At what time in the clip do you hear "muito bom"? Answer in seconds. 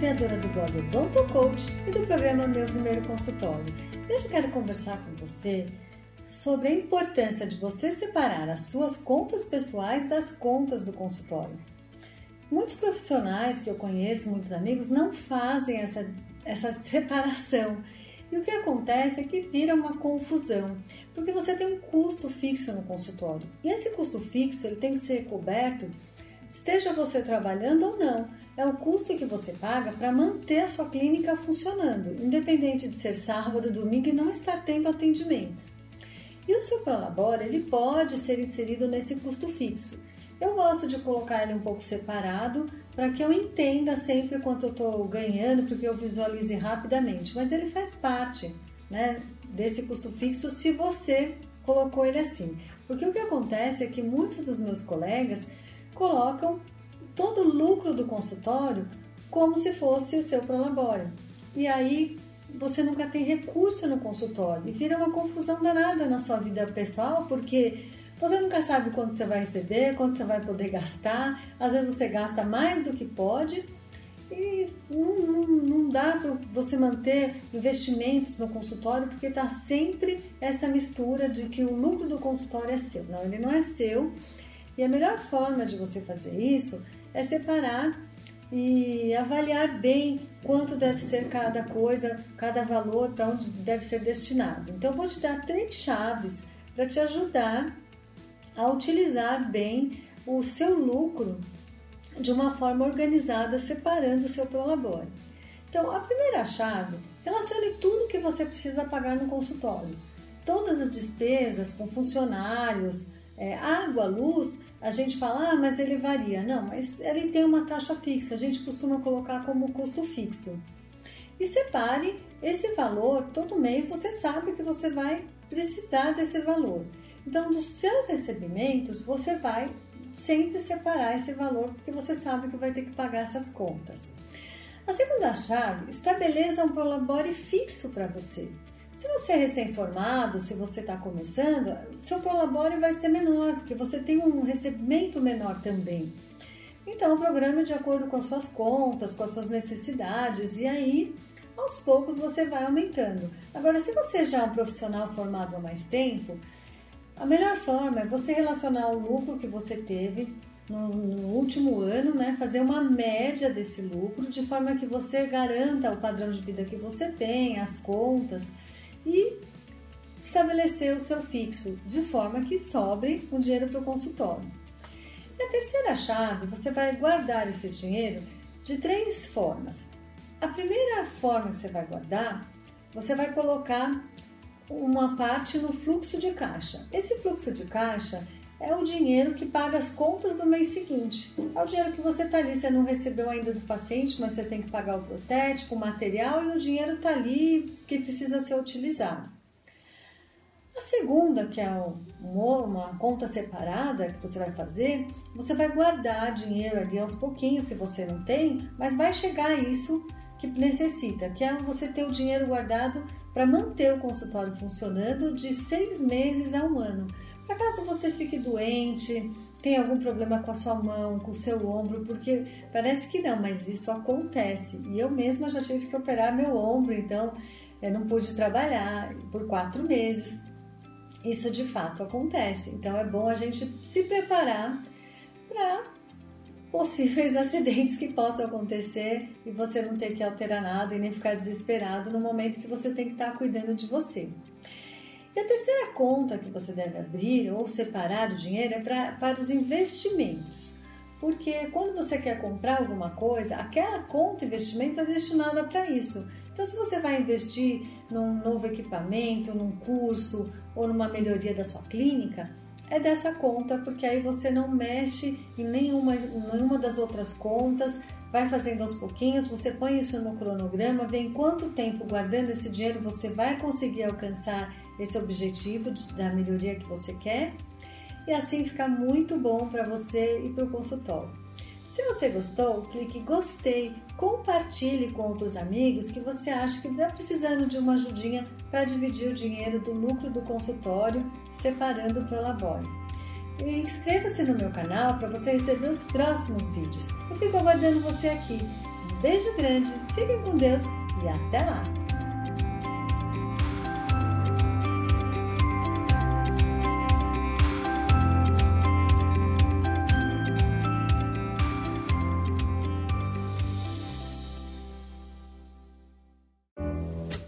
278.86-279.68